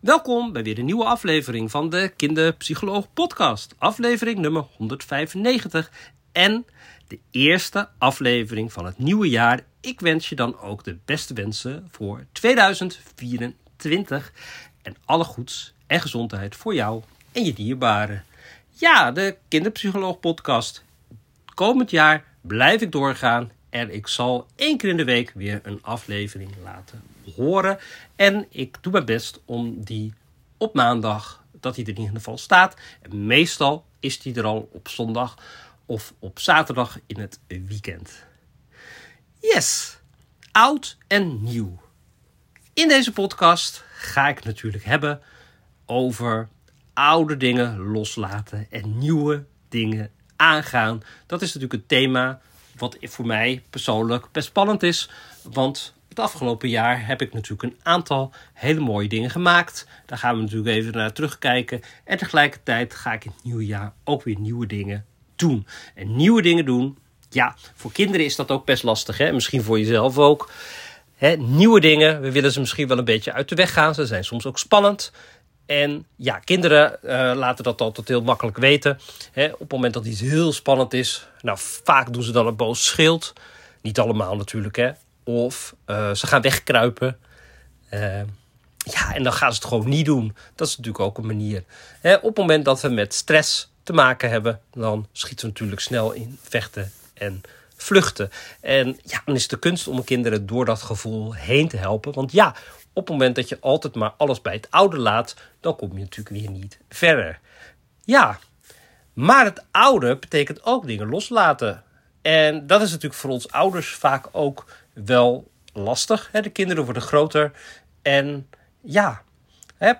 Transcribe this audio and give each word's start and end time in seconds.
Welkom 0.00 0.52
bij 0.52 0.62
weer 0.62 0.78
een 0.78 0.84
nieuwe 0.84 1.04
aflevering 1.04 1.70
van 1.70 1.90
de 1.90 2.12
Kinderpsycholoog 2.16 3.12
Podcast. 3.12 3.74
Aflevering 3.78 4.38
nummer 4.38 4.64
195 4.76 5.90
en 6.32 6.66
de 7.08 7.18
eerste 7.30 7.88
aflevering 7.98 8.72
van 8.72 8.84
het 8.84 8.98
nieuwe 8.98 9.28
jaar. 9.28 9.60
Ik 9.80 10.00
wens 10.00 10.28
je 10.28 10.34
dan 10.34 10.58
ook 10.58 10.84
de 10.84 10.98
beste 11.04 11.34
wensen 11.34 11.88
voor 11.90 12.26
2024 12.32 14.32
en 14.82 14.96
alle 15.04 15.24
goeds 15.24 15.74
en 15.86 16.00
gezondheid 16.00 16.56
voor 16.56 16.74
jou 16.74 17.02
en 17.32 17.44
je 17.44 17.52
dierbaren. 17.52 18.24
Ja, 18.70 19.12
de 19.12 19.36
Kinderpsycholoog 19.48 20.20
Podcast. 20.20 20.84
Komend 21.54 21.90
jaar 21.90 22.24
blijf 22.40 22.80
ik 22.80 22.92
doorgaan 22.92 23.50
en 23.70 23.94
ik 23.94 24.06
zal 24.06 24.46
één 24.56 24.76
keer 24.76 24.88
in 24.88 24.96
de 24.96 25.04
week 25.04 25.32
weer 25.34 25.60
een 25.62 25.82
aflevering 25.82 26.50
laten 26.62 27.02
horen. 27.36 27.78
En 28.16 28.46
ik 28.48 28.76
doe 28.80 28.92
mijn 28.92 29.04
best 29.04 29.40
om 29.44 29.84
die 29.84 30.14
op 30.56 30.74
maandag, 30.74 31.44
dat 31.60 31.76
hij 31.76 31.84
er 31.84 31.90
in 31.90 31.98
ieder 31.98 32.16
geval 32.16 32.38
staat. 32.38 32.76
Meestal 33.10 33.84
is 34.00 34.20
die 34.20 34.34
er 34.34 34.44
al 34.44 34.68
op 34.72 34.88
zondag 34.88 35.38
of 35.86 36.14
op 36.18 36.38
zaterdag 36.38 36.98
in 37.06 37.20
het 37.20 37.40
weekend. 37.46 38.24
Yes, 39.40 39.98
oud 40.52 40.96
en 41.06 41.42
nieuw. 41.42 41.80
In 42.72 42.88
deze 42.88 43.12
podcast 43.12 43.84
ga 43.92 44.28
ik 44.28 44.36
het 44.36 44.44
natuurlijk 44.44 44.84
hebben 44.84 45.20
over 45.86 46.48
oude 46.92 47.36
dingen 47.36 47.78
loslaten 47.78 48.66
en 48.70 48.98
nieuwe 48.98 49.44
dingen 49.68 50.10
aangaan. 50.36 51.02
Dat 51.26 51.42
is 51.42 51.54
natuurlijk 51.54 51.82
een 51.82 51.88
thema 51.88 52.40
wat 52.80 52.96
voor 53.00 53.26
mij 53.26 53.62
persoonlijk 53.70 54.26
best 54.32 54.46
spannend 54.46 54.82
is. 54.82 55.10
Want 55.42 55.94
het 56.08 56.18
afgelopen 56.18 56.68
jaar 56.68 57.06
heb 57.06 57.22
ik 57.22 57.32
natuurlijk 57.32 57.62
een 57.62 57.78
aantal 57.82 58.32
hele 58.52 58.80
mooie 58.80 59.08
dingen 59.08 59.30
gemaakt. 59.30 59.86
Daar 60.06 60.18
gaan 60.18 60.36
we 60.36 60.42
natuurlijk 60.42 60.76
even 60.76 60.92
naar 60.92 61.12
terugkijken. 61.12 61.80
En 62.04 62.18
tegelijkertijd 62.18 62.94
ga 62.94 63.12
ik 63.12 63.24
in 63.24 63.30
het 63.34 63.44
nieuwe 63.44 63.66
jaar 63.66 63.92
ook 64.04 64.22
weer 64.22 64.38
nieuwe 64.38 64.66
dingen 64.66 65.04
doen. 65.36 65.66
En 65.94 66.16
nieuwe 66.16 66.42
dingen 66.42 66.64
doen, 66.64 66.98
ja, 67.30 67.56
voor 67.74 67.92
kinderen 67.92 68.26
is 68.26 68.36
dat 68.36 68.50
ook 68.50 68.64
best 68.64 68.82
lastig. 68.82 69.18
Hè? 69.18 69.32
Misschien 69.32 69.62
voor 69.62 69.78
jezelf 69.78 70.18
ook. 70.18 70.50
Nieuwe 71.38 71.80
dingen, 71.80 72.20
we 72.20 72.32
willen 72.32 72.52
ze 72.52 72.60
misschien 72.60 72.88
wel 72.88 72.98
een 72.98 73.04
beetje 73.04 73.32
uit 73.32 73.48
de 73.48 73.54
weg 73.54 73.72
gaan. 73.72 73.94
Ze 73.94 74.06
zijn 74.06 74.24
soms 74.24 74.46
ook 74.46 74.58
spannend. 74.58 75.12
En 75.70 76.06
ja, 76.16 76.38
kinderen 76.38 76.98
uh, 77.02 77.10
laten 77.34 77.64
dat 77.64 77.80
altijd 77.80 78.08
heel 78.08 78.22
makkelijk 78.22 78.56
weten. 78.56 79.00
Hè, 79.32 79.46
op 79.46 79.58
het 79.58 79.70
moment 79.70 79.94
dat 79.94 80.06
iets 80.06 80.20
heel 80.20 80.52
spannend 80.52 80.92
is, 80.92 81.26
nou 81.40 81.58
vaak 81.60 82.12
doen 82.12 82.22
ze 82.22 82.32
dan 82.32 82.46
een 82.46 82.56
boos 82.56 82.84
schild. 82.84 83.32
Niet 83.80 83.98
allemaal 83.98 84.36
natuurlijk, 84.36 84.76
hè. 84.76 84.90
Of 85.24 85.74
uh, 85.86 86.14
ze 86.14 86.26
gaan 86.26 86.40
wegkruipen. 86.40 87.18
Uh, 87.90 88.22
ja, 88.76 89.14
en 89.14 89.22
dan 89.22 89.32
gaan 89.32 89.52
ze 89.52 89.58
het 89.58 89.68
gewoon 89.68 89.88
niet 89.88 90.04
doen. 90.04 90.36
Dat 90.54 90.68
is 90.68 90.76
natuurlijk 90.76 91.04
ook 91.04 91.18
een 91.18 91.26
manier. 91.26 91.64
Hè, 92.00 92.14
op 92.14 92.22
het 92.22 92.36
moment 92.36 92.64
dat 92.64 92.80
we 92.80 92.88
met 92.88 93.14
stress 93.14 93.70
te 93.82 93.92
maken 93.92 94.30
hebben, 94.30 94.60
dan 94.72 95.06
schieten 95.12 95.46
we 95.46 95.52
natuurlijk 95.52 95.80
snel 95.80 96.12
in 96.12 96.38
vechten 96.42 96.92
en 97.14 97.40
vluchten. 97.76 98.30
En 98.60 98.98
ja, 99.04 99.22
dan 99.24 99.34
is 99.34 99.48
de 99.48 99.58
kunst 99.58 99.88
om 99.88 100.04
kinderen 100.04 100.46
door 100.46 100.64
dat 100.64 100.82
gevoel 100.82 101.34
heen 101.34 101.68
te 101.68 101.76
helpen. 101.76 102.12
Want 102.12 102.32
ja, 102.32 102.54
op 103.00 103.06
het 103.06 103.16
moment 103.16 103.36
dat 103.36 103.48
je 103.48 103.60
altijd 103.60 103.94
maar 103.94 104.12
alles 104.16 104.40
bij 104.40 104.52
het 104.52 104.70
oude 104.70 104.98
laat, 104.98 105.36
dan 105.60 105.76
kom 105.76 105.92
je 105.92 105.98
natuurlijk 105.98 106.36
weer 106.36 106.50
niet 106.50 106.78
verder. 106.88 107.38
Ja, 108.04 108.38
maar 109.12 109.44
het 109.44 109.64
oude 109.70 110.16
betekent 110.16 110.64
ook 110.64 110.86
dingen 110.86 111.08
loslaten. 111.08 111.82
En 112.22 112.66
dat 112.66 112.82
is 112.82 112.88
natuurlijk 112.88 113.20
voor 113.20 113.30
ons 113.30 113.50
ouders 113.50 113.88
vaak 113.94 114.28
ook 114.32 114.66
wel 114.92 115.50
lastig. 115.72 116.30
De 116.32 116.50
kinderen 116.50 116.84
worden 116.84 117.02
groter 117.02 117.52
en 118.02 118.48
ja, 118.80 119.22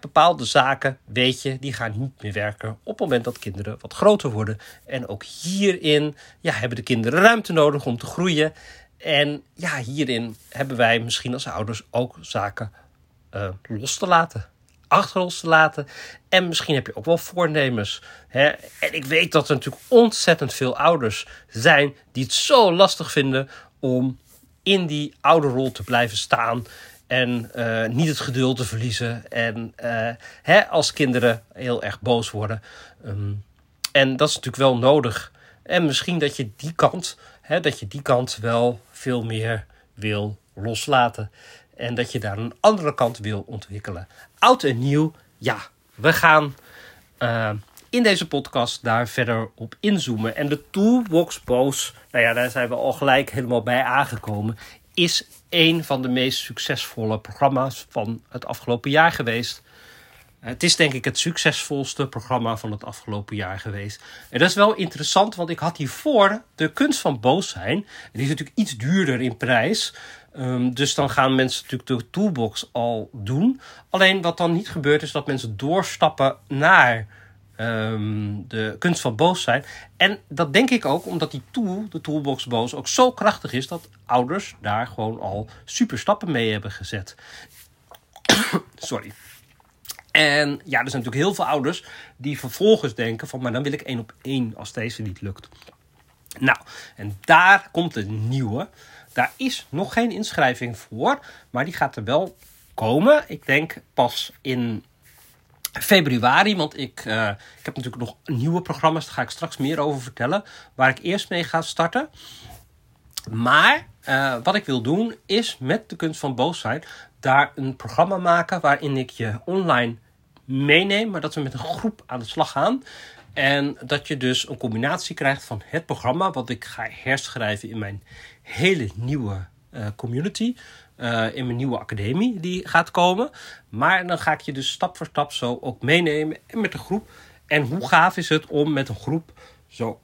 bepaalde 0.01 0.45
zaken, 0.45 0.99
weet 1.05 1.43
je, 1.43 1.59
die 1.59 1.73
gaan 1.73 1.95
niet 1.97 2.23
meer 2.23 2.33
werken 2.33 2.71
op 2.71 2.99
het 2.99 3.01
moment 3.01 3.25
dat 3.25 3.39
kinderen 3.39 3.77
wat 3.81 3.95
groter 3.95 4.31
worden. 4.31 4.59
En 4.87 5.09
ook 5.09 5.25
hierin 5.25 6.17
ja, 6.41 6.53
hebben 6.53 6.77
de 6.77 6.83
kinderen 6.83 7.21
ruimte 7.21 7.53
nodig 7.53 7.87
om 7.87 7.99
te 7.99 8.07
groeien. 8.07 8.53
En 8.97 9.43
ja, 9.55 9.77
hierin 9.77 10.37
hebben 10.49 10.77
wij 10.77 11.01
misschien 11.01 11.33
als 11.33 11.47
ouders 11.47 11.83
ook 11.91 12.17
zaken 12.21 12.73
uh, 13.35 13.49
los 13.63 13.97
te 13.97 14.07
laten. 14.07 14.49
Achter 14.89 15.29
te 15.29 15.49
laten. 15.49 15.89
En 16.29 16.49
misschien 16.49 16.75
heb 16.75 16.87
je 16.87 16.97
ook 16.97 17.05
wel 17.05 17.19
voornemens. 17.19 18.03
Hè? 18.29 18.47
En 18.81 18.95
ik 18.95 19.05
weet 19.05 19.33
dat 19.33 19.49
er 19.49 19.55
natuurlijk 19.55 19.83
ontzettend 19.89 20.55
veel 20.55 20.77
ouders 20.77 21.27
zijn 21.49 21.95
die 22.13 22.25
het 22.25 22.33
zo 22.33 22.73
lastig 22.73 23.13
vinden 23.13 23.49
om 23.79 24.19
in 24.63 24.87
die 24.87 25.15
oude 25.21 25.49
rol 25.49 25.73
te 25.73 25.83
blijven 25.83 26.17
staan. 26.17 26.67
En 27.07 27.51
uh, 27.55 27.87
niet 27.87 28.09
het 28.09 28.21
geduld 28.21 28.57
te 28.57 28.65
verliezen. 28.65 29.31
En 29.31 29.75
uh, 29.85 30.11
hè, 30.43 30.69
als 30.69 30.93
kinderen 30.93 31.43
heel 31.53 31.83
erg 31.83 32.01
boos 32.01 32.31
worden. 32.31 32.63
Um, 33.07 33.45
en 33.93 34.17
dat 34.17 34.29
is 34.29 34.35
natuurlijk 34.35 34.63
wel 34.63 34.79
nodig. 34.79 35.33
En 35.63 35.85
misschien 35.85 36.19
dat 36.19 36.37
je 36.37 36.51
die 36.57 36.73
kant, 36.73 37.19
hè, 37.41 37.61
dat 37.61 37.81
je 37.81 37.89
die 37.89 38.03
kant 38.03 38.39
wel 38.41 38.81
veel 38.91 39.25
meer 39.25 39.67
wil 39.95 40.39
loslaten. 40.55 41.31
En 41.81 41.95
dat 41.95 42.13
je 42.13 42.19
daar 42.19 42.39
een 42.39 42.55
andere 42.61 42.95
kant 42.95 43.19
wil 43.19 43.45
ontwikkelen. 43.47 44.09
Oud 44.39 44.63
en 44.63 44.79
nieuw, 44.79 45.13
ja, 45.39 45.59
we 45.95 46.13
gaan 46.13 46.55
uh, 47.19 47.51
in 47.91 48.03
deze 48.03 48.29
podcast 48.29 48.85
daar 48.85 49.09
verder 49.09 49.51
op 49.55 49.75
inzoomen. 49.81 50.37
En 50.37 50.49
de 50.49 50.71
Toolbox 50.71 51.41
Boos, 51.45 51.95
nou 52.11 52.25
ja, 52.25 52.33
daar 52.33 52.51
zijn 52.51 52.69
we 52.69 52.75
al 52.75 52.93
gelijk 52.93 53.31
helemaal 53.31 53.63
bij 53.63 53.83
aangekomen. 53.83 54.59
Is 54.95 55.27
een 55.49 55.85
van 55.85 56.03
de 56.03 56.09
meest 56.09 56.39
succesvolle 56.39 57.19
programma's 57.19 57.87
van 57.89 58.23
het 58.29 58.47
afgelopen 58.47 58.91
jaar 58.91 59.13
geweest. 59.13 59.63
Het 60.41 60.63
is 60.63 60.77
denk 60.77 60.93
ik 60.93 61.05
het 61.05 61.19
succesvolste 61.19 62.09
programma 62.09 62.57
van 62.57 62.71
het 62.71 62.85
afgelopen 62.85 63.37
jaar 63.37 63.59
geweest. 63.59 64.03
En 64.31 64.39
dat 64.39 64.49
is 64.49 64.55
wel 64.55 64.75
interessant, 64.75 65.35
want 65.35 65.51
ik 65.51 65.59
had 65.59 65.77
hiervoor 65.77 66.43
de 66.55 66.73
kunst 66.73 67.01
van 67.01 67.21
boos 67.21 67.49
zijn. 67.49 67.87
Die 68.13 68.23
is 68.23 68.29
natuurlijk 68.29 68.57
iets 68.59 68.77
duurder 68.77 69.21
in 69.21 69.37
prijs. 69.37 69.95
Um, 70.37 70.75
dus 70.75 70.95
dan 70.95 71.11
gaan 71.11 71.35
mensen 71.35 71.63
natuurlijk 71.63 72.01
de 72.01 72.11
toolbox 72.11 72.69
al 72.73 73.11
doen. 73.13 73.61
Alleen 73.91 74.23
wat 74.23 74.37
dan 74.37 74.53
niet 74.53 74.69
gebeurt 74.69 75.03
is 75.03 75.13
dat 75.13 75.27
mensen 75.27 75.57
doorstappen 75.57 76.37
naar 76.49 77.07
um, 77.57 78.45
de 78.49 78.77
kunst 78.79 79.01
van 79.01 79.17
boos 79.17 79.43
zijn. 79.43 79.65
En 79.97 80.19
dat 80.29 80.53
denk 80.53 80.71
ik 80.71 80.85
ook 80.85 81.07
omdat 81.07 81.31
die 81.31 81.43
tool, 81.51 81.85
de 81.91 82.01
toolbox 82.01 82.47
boos, 82.47 82.75
ook 82.75 82.89
zo 82.89 83.13
krachtig 83.13 83.53
is 83.53 83.67
dat 83.67 83.89
ouders 84.07 84.57
daar 84.61 84.87
gewoon 84.87 85.21
al 85.21 85.49
super 85.65 85.99
stappen 85.99 86.31
mee 86.31 86.53
hebben 86.53 86.71
gezet. 86.71 87.15
Sorry. 88.75 89.13
En 90.21 90.61
ja, 90.65 90.81
er 90.81 90.91
zijn 90.91 91.03
natuurlijk 91.03 91.15
heel 91.15 91.35
veel 91.35 91.47
ouders 91.47 91.85
die 92.17 92.39
vervolgens 92.39 92.95
denken 92.95 93.29
van, 93.29 93.41
maar 93.41 93.53
dan 93.53 93.63
wil 93.63 93.73
ik 93.73 93.81
één 93.81 93.99
op 93.99 94.15
één 94.23 94.55
als 94.57 94.73
deze 94.73 95.03
niet 95.03 95.21
lukt. 95.21 95.49
Nou, 96.39 96.59
en 96.97 97.19
daar 97.21 97.69
komt 97.73 97.97
een 97.97 98.29
nieuwe. 98.29 98.69
Daar 99.13 99.33
is 99.37 99.67
nog 99.69 99.93
geen 99.93 100.11
inschrijving 100.11 100.79
voor, 100.79 101.19
maar 101.51 101.65
die 101.65 101.75
gaat 101.75 101.97
er 101.97 102.05
wel 102.05 102.37
komen. 102.75 103.25
Ik 103.27 103.47
denk 103.47 103.77
pas 103.95 104.33
in 104.41 104.85
februari, 105.73 106.57
want 106.57 106.79
ik, 106.79 107.05
uh, 107.05 107.29
ik 107.59 107.65
heb 107.65 107.77
natuurlijk 107.77 108.03
nog 108.03 108.17
nieuwe 108.25 108.63
programma's, 108.63 109.05
daar 109.05 109.15
ga 109.15 109.23
ik 109.23 109.31
straks 109.31 109.57
meer 109.57 109.79
over 109.79 110.01
vertellen, 110.01 110.43
waar 110.75 110.89
ik 110.89 110.99
eerst 111.03 111.29
mee 111.29 111.45
ga 111.45 111.63
starten. 111.63 112.09
Maar 113.31 113.87
uh, 114.09 114.37
wat 114.43 114.55
ik 114.55 114.65
wil 114.65 114.83
doen 114.83 115.15
is 115.27 115.57
met 115.61 115.89
de 115.89 115.97
kunst 115.97 116.21
van 116.21 116.35
boos 116.35 116.61
zijn 116.61 116.85
daar 117.21 117.53
een 117.55 117.77
programma 117.77 118.17
maken 118.17 118.61
waarin 118.61 118.97
ik 118.97 119.11
je 119.11 119.41
online 119.45 119.97
meeneem, 120.51 121.11
maar 121.11 121.21
dat 121.21 121.35
we 121.35 121.41
met 121.41 121.53
een 121.53 121.59
groep 121.59 122.03
aan 122.07 122.19
de 122.19 122.25
slag 122.25 122.51
gaan. 122.51 122.83
En 123.33 123.77
dat 123.85 124.09
je 124.09 124.17
dus 124.17 124.49
een 124.49 124.57
combinatie 124.57 125.15
krijgt 125.15 125.45
van 125.45 125.63
het 125.65 125.87
programma, 125.87 126.31
wat 126.31 126.49
ik 126.49 126.65
ga 126.65 126.87
herschrijven 126.91 127.69
in 127.69 127.79
mijn 127.79 128.03
hele 128.43 128.89
nieuwe 128.95 129.47
uh, 129.73 129.87
community. 129.97 130.55
Uh, 130.97 131.35
in 131.37 131.45
mijn 131.45 131.57
nieuwe 131.57 131.79
academie 131.79 132.41
die 132.41 132.69
gaat 132.69 132.91
komen. 132.91 133.31
Maar 133.69 134.07
dan 134.07 134.19
ga 134.19 134.33
ik 134.33 134.41
je 134.41 134.53
dus 134.53 134.71
stap 134.71 134.97
voor 134.97 135.07
stap 135.07 135.33
zo 135.33 135.59
ook 135.61 135.83
meenemen 135.83 136.37
en 136.47 136.61
met 136.61 136.73
de 136.73 136.79
groep. 136.79 137.11
En 137.47 137.63
hoe 137.63 137.89
gaaf 137.89 138.17
is 138.17 138.29
het 138.29 138.47
om 138.47 138.73
met 138.73 138.89
een 138.89 138.97
groep 138.97 139.33
zo 139.69 140.01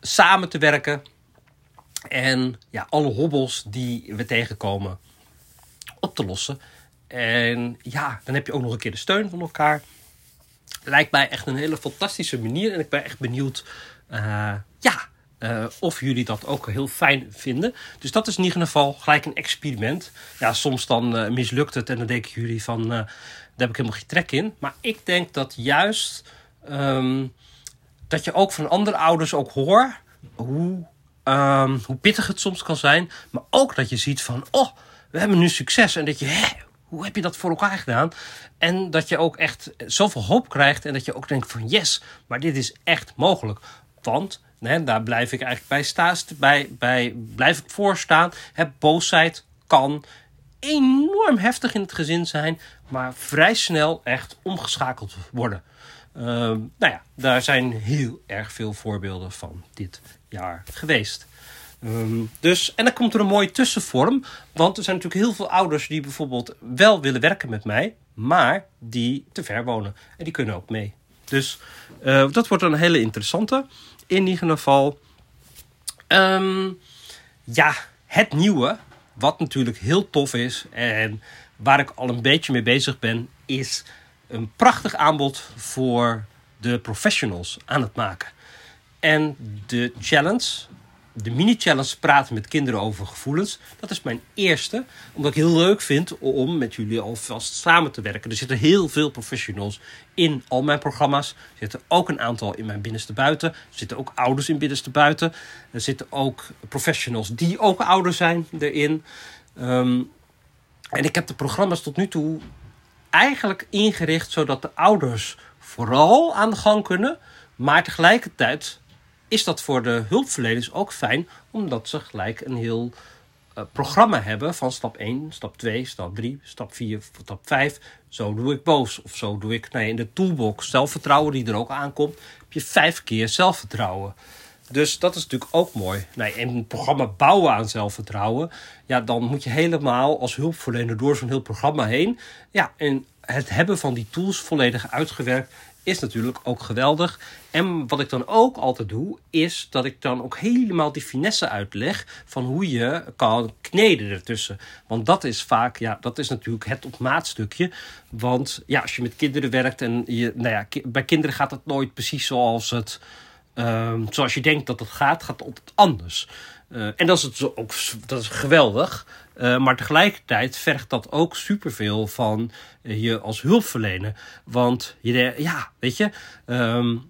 samen 0.00 0.48
te 0.48 0.58
werken. 0.58 1.02
En 2.08 2.60
ja, 2.70 2.86
alle 2.88 3.12
hobbels 3.12 3.64
die 3.66 4.14
we 4.14 4.24
tegenkomen 4.24 4.98
op 6.00 6.14
te 6.14 6.24
lossen. 6.24 6.60
En 7.10 7.78
ja, 7.82 8.20
dan 8.24 8.34
heb 8.34 8.46
je 8.46 8.52
ook 8.52 8.62
nog 8.62 8.72
een 8.72 8.78
keer 8.78 8.90
de 8.90 8.96
steun 8.96 9.30
van 9.30 9.40
elkaar. 9.40 9.82
Lijkt 10.84 11.10
mij 11.10 11.28
echt 11.28 11.46
een 11.46 11.56
hele 11.56 11.76
fantastische 11.76 12.38
manier. 12.38 12.72
En 12.72 12.80
ik 12.80 12.88
ben 12.88 13.04
echt 13.04 13.18
benieuwd 13.18 13.64
uh, 14.10 14.54
ja, 14.78 15.08
uh, 15.38 15.66
of 15.78 16.00
jullie 16.00 16.24
dat 16.24 16.46
ook 16.46 16.70
heel 16.70 16.86
fijn 16.86 17.26
vinden. 17.30 17.74
Dus 17.98 18.12
dat 18.12 18.26
is 18.26 18.36
in 18.36 18.44
ieder 18.44 18.60
geval 18.60 18.92
gelijk 18.92 19.24
een 19.24 19.34
experiment. 19.34 20.12
Ja, 20.38 20.52
soms 20.52 20.86
dan 20.86 21.16
uh, 21.16 21.28
mislukt 21.28 21.74
het 21.74 21.90
en 21.90 21.96
dan 21.96 22.06
denken 22.06 22.30
jullie 22.34 22.62
van... 22.62 22.88
daar 22.88 23.12
heb 23.56 23.68
ik 23.68 23.76
helemaal 23.76 23.98
geen 23.98 24.06
trek 24.06 24.32
in. 24.32 24.54
Maar 24.58 24.74
ik 24.80 25.06
denk 25.06 25.32
dat 25.32 25.54
juist... 25.56 26.24
Um, 26.70 27.32
dat 28.08 28.24
je 28.24 28.32
ook 28.32 28.52
van 28.52 28.70
andere 28.70 28.96
ouders 28.96 29.34
ook 29.34 29.50
hoort... 29.50 29.94
hoe, 30.34 30.86
um, 31.24 31.80
hoe 31.86 31.96
pittig 32.00 32.26
het 32.26 32.40
soms 32.40 32.62
kan 32.62 32.76
zijn. 32.76 33.10
Maar 33.30 33.42
ook 33.50 33.74
dat 33.74 33.88
je 33.88 33.96
ziet 33.96 34.22
van... 34.22 34.46
oh, 34.50 34.68
we 35.10 35.18
hebben 35.18 35.38
nu 35.38 35.48
succes. 35.48 35.96
En 35.96 36.04
dat 36.04 36.18
je... 36.18 36.26
Hè, 36.26 36.48
hoe 36.90 37.04
heb 37.04 37.16
je 37.16 37.22
dat 37.22 37.36
voor 37.36 37.50
elkaar 37.50 37.78
gedaan? 37.78 38.10
En 38.58 38.90
dat 38.90 39.08
je 39.08 39.18
ook 39.18 39.36
echt 39.36 39.70
zoveel 39.86 40.24
hoop 40.24 40.48
krijgt 40.48 40.84
en 40.84 40.92
dat 40.92 41.04
je 41.04 41.14
ook 41.14 41.28
denkt 41.28 41.52
van 41.52 41.68
yes, 41.68 42.02
maar 42.26 42.40
dit 42.40 42.56
is 42.56 42.74
echt 42.84 43.12
mogelijk. 43.16 43.60
Want 44.02 44.42
nee, 44.58 44.84
daar 44.84 45.02
blijf 45.02 45.32
ik 45.32 45.40
eigenlijk 45.40 45.68
bij, 45.68 45.82
staan, 45.82 46.16
bij, 46.36 46.68
bij 46.70 47.14
blijf 47.34 47.58
ik 47.58 47.70
voor 47.70 47.98
boosheid 48.78 49.44
kan 49.66 50.04
enorm 50.58 51.38
heftig 51.38 51.74
in 51.74 51.80
het 51.80 51.92
gezin 51.92 52.26
zijn, 52.26 52.60
maar 52.88 53.14
vrij 53.14 53.54
snel 53.54 54.00
echt 54.04 54.36
omgeschakeld 54.42 55.16
worden. 55.32 55.62
Uh, 56.16 56.24
nou 56.24 56.68
ja, 56.78 57.02
daar 57.14 57.42
zijn 57.42 57.72
heel 57.72 58.22
erg 58.26 58.52
veel 58.52 58.72
voorbeelden 58.72 59.32
van 59.32 59.64
dit 59.74 60.00
jaar 60.28 60.62
geweest. 60.72 61.26
Um, 61.84 62.30
dus, 62.40 62.74
en 62.74 62.84
dan 62.84 62.94
komt 62.94 63.14
er 63.14 63.20
een 63.20 63.26
mooie 63.26 63.50
tussenvorm. 63.50 64.24
Want 64.52 64.76
er 64.76 64.84
zijn 64.84 64.96
natuurlijk 64.96 65.24
heel 65.24 65.34
veel 65.34 65.50
ouders 65.50 65.86
die 65.86 66.00
bijvoorbeeld 66.00 66.54
wel 66.58 67.00
willen 67.00 67.20
werken 67.20 67.50
met 67.50 67.64
mij, 67.64 67.94
maar 68.14 68.66
die 68.78 69.24
te 69.32 69.44
ver 69.44 69.64
wonen. 69.64 69.96
En 70.16 70.24
die 70.24 70.32
kunnen 70.32 70.54
ook 70.54 70.70
mee. 70.70 70.94
Dus 71.24 71.58
uh, 72.04 72.32
dat 72.32 72.48
wordt 72.48 72.64
een 72.64 72.74
hele 72.74 73.00
interessante. 73.00 73.66
In 74.06 74.26
ieder 74.26 74.48
geval. 74.48 74.98
Um, 76.08 76.78
ja, 77.44 77.74
het 78.06 78.32
nieuwe, 78.32 78.78
wat 79.12 79.40
natuurlijk 79.40 79.78
heel 79.78 80.10
tof 80.10 80.34
is 80.34 80.64
en 80.70 81.22
waar 81.56 81.80
ik 81.80 81.90
al 81.94 82.08
een 82.08 82.22
beetje 82.22 82.52
mee 82.52 82.62
bezig 82.62 82.98
ben, 82.98 83.28
is 83.46 83.84
een 84.28 84.52
prachtig 84.56 84.94
aanbod 84.94 85.50
voor 85.56 86.24
de 86.56 86.78
professionals 86.78 87.56
aan 87.64 87.82
het 87.82 87.94
maken. 87.94 88.28
En 89.00 89.36
de 89.66 89.92
challenge, 90.00 90.48
de 91.22 91.30
mini-challenge 91.30 91.98
praten 91.98 92.34
met 92.34 92.48
kinderen 92.48 92.80
over 92.80 93.06
gevoelens. 93.06 93.58
Dat 93.80 93.90
is 93.90 94.02
mijn 94.02 94.20
eerste, 94.34 94.84
omdat 95.12 95.30
ik 95.30 95.36
heel 95.36 95.56
leuk 95.56 95.80
vind 95.80 96.18
om 96.18 96.58
met 96.58 96.74
jullie 96.74 97.00
alvast 97.00 97.54
samen 97.54 97.90
te 97.90 98.00
werken. 98.00 98.30
Er 98.30 98.36
zitten 98.36 98.58
heel 98.58 98.88
veel 98.88 99.10
professionals 99.10 99.80
in 100.14 100.42
al 100.48 100.62
mijn 100.62 100.78
programma's. 100.78 101.28
Er 101.30 101.58
zitten 101.58 101.80
ook 101.88 102.08
een 102.08 102.20
aantal 102.20 102.54
in 102.54 102.66
mijn 102.66 102.80
binnenste 102.80 103.12
buiten. 103.12 103.48
Er 103.52 103.56
zitten 103.70 103.98
ook 103.98 104.12
ouders 104.14 104.48
in 104.48 104.58
binnenste 104.58 104.90
buiten. 104.90 105.32
Er 105.70 105.80
zitten 105.80 106.06
ook 106.10 106.46
professionals 106.68 107.28
die 107.28 107.58
ook 107.58 107.80
ouder 107.80 108.12
zijn 108.12 108.46
erin. 108.58 109.04
Um, 109.60 110.10
en 110.90 111.04
ik 111.04 111.14
heb 111.14 111.26
de 111.26 111.34
programma's 111.34 111.82
tot 111.82 111.96
nu 111.96 112.08
toe 112.08 112.40
eigenlijk 113.10 113.66
ingericht 113.70 114.30
zodat 114.30 114.62
de 114.62 114.70
ouders 114.74 115.36
vooral 115.58 116.34
aan 116.34 116.50
de 116.50 116.56
gang 116.56 116.84
kunnen. 116.84 117.18
Maar 117.56 117.84
tegelijkertijd 117.84 118.80
is 119.30 119.44
dat 119.44 119.62
voor 119.62 119.82
de 119.82 120.04
hulpverleners 120.08 120.72
ook 120.72 120.92
fijn, 120.92 121.28
omdat 121.50 121.88
ze 121.88 122.00
gelijk 122.00 122.40
een 122.40 122.56
heel 122.56 122.92
uh, 123.58 123.64
programma 123.72 124.22
hebben 124.22 124.54
van 124.54 124.72
stap 124.72 124.96
1, 124.96 125.26
stap 125.32 125.56
2, 125.56 125.84
stap 125.84 126.14
3, 126.14 126.40
stap 126.42 126.74
4, 126.74 127.02
stap 127.22 127.40
5. 127.46 127.80
Zo 128.08 128.34
doe 128.34 128.52
ik 128.52 128.62
boos. 128.62 129.02
Of 129.02 129.16
zo 129.16 129.38
doe 129.38 129.54
ik 129.54 129.72
nee, 129.72 129.88
in 129.88 129.96
de 129.96 130.12
toolbox 130.12 130.70
zelfvertrouwen 130.70 131.32
die 131.32 131.46
er 131.46 131.54
ook 131.54 131.70
aankomt. 131.70 132.14
Heb 132.38 132.52
je 132.52 132.60
vijf 132.60 133.04
keer 133.04 133.28
zelfvertrouwen. 133.28 134.14
Dus 134.70 134.98
dat 134.98 135.16
is 135.16 135.22
natuurlijk 135.22 135.54
ook 135.54 135.72
mooi. 135.72 136.06
Nee, 136.14 136.32
en 136.32 136.48
een 136.48 136.66
programma 136.66 137.06
bouwen 137.06 137.52
aan 137.52 137.68
zelfvertrouwen. 137.68 138.50
Ja, 138.86 139.00
dan 139.00 139.22
moet 139.22 139.44
je 139.44 139.50
helemaal 139.50 140.20
als 140.20 140.36
hulpverlener 140.36 140.96
door 140.96 141.16
zo'n 141.16 141.28
heel 141.28 141.40
programma 141.40 141.86
heen. 141.86 142.18
Ja, 142.50 142.72
en 142.76 143.06
het 143.20 143.50
hebben 143.50 143.78
van 143.78 143.94
die 143.94 144.06
tools 144.10 144.38
volledig 144.38 144.90
uitgewerkt 144.90 145.52
is 145.82 145.98
natuurlijk 145.98 146.38
ook 146.42 146.62
geweldig. 146.62 147.20
En 147.50 147.88
wat 147.88 148.00
ik 148.00 148.08
dan 148.08 148.26
ook 148.26 148.56
altijd 148.56 148.88
doe, 148.88 149.18
is 149.30 149.66
dat 149.70 149.84
ik 149.84 150.02
dan 150.02 150.22
ook 150.22 150.38
helemaal 150.38 150.92
die 150.92 151.02
finesse 151.02 151.48
uitleg 151.48 152.22
van 152.24 152.44
hoe 152.44 152.70
je 152.70 153.04
kan 153.16 153.54
kneden 153.60 154.10
ertussen. 154.10 154.58
Want 154.86 155.06
dat 155.06 155.24
is 155.24 155.42
vaak, 155.42 155.76
ja, 155.78 155.98
dat 156.00 156.18
is 156.18 156.28
natuurlijk 156.28 156.66
het 156.66 156.86
op 156.86 156.98
maat 156.98 157.26
stukje. 157.26 157.70
Want 158.08 158.62
ja, 158.66 158.80
als 158.80 158.96
je 158.96 159.02
met 159.02 159.16
kinderen 159.16 159.50
werkt 159.50 159.82
en 159.82 160.02
je, 160.06 160.32
nou 160.34 160.48
ja, 160.48 160.66
bij 160.84 161.04
kinderen 161.04 161.36
gaat 161.36 161.50
het 161.50 161.66
nooit 161.66 161.94
precies 161.94 162.26
zoals 162.26 162.70
het. 162.70 163.00
Um, 163.54 164.06
zoals 164.10 164.34
je 164.34 164.40
denkt 164.40 164.66
dat 164.66 164.80
het 164.80 164.88
gaat, 164.88 165.22
gaat 165.22 165.38
het 165.38 165.48
altijd 165.48 165.72
anders. 165.74 166.28
Uh, 166.68 166.86
en 166.96 167.06
dat 167.06 167.16
is, 167.16 167.22
het 167.22 167.56
ook, 167.56 167.72
dat 168.06 168.20
is 168.20 168.28
geweldig. 168.28 169.06
Uh, 169.40 169.58
maar 169.58 169.76
tegelijkertijd 169.76 170.56
vergt 170.56 170.90
dat 170.90 171.12
ook 171.12 171.36
superveel 171.36 172.06
van 172.06 172.50
uh, 172.82 173.02
je 173.02 173.20
als 173.20 173.42
hulpverlener. 173.42 174.12
Want 174.44 174.96
je, 175.00 175.34
ja, 175.36 175.70
weet 175.78 175.96
je, 175.96 176.10
um, 176.46 177.08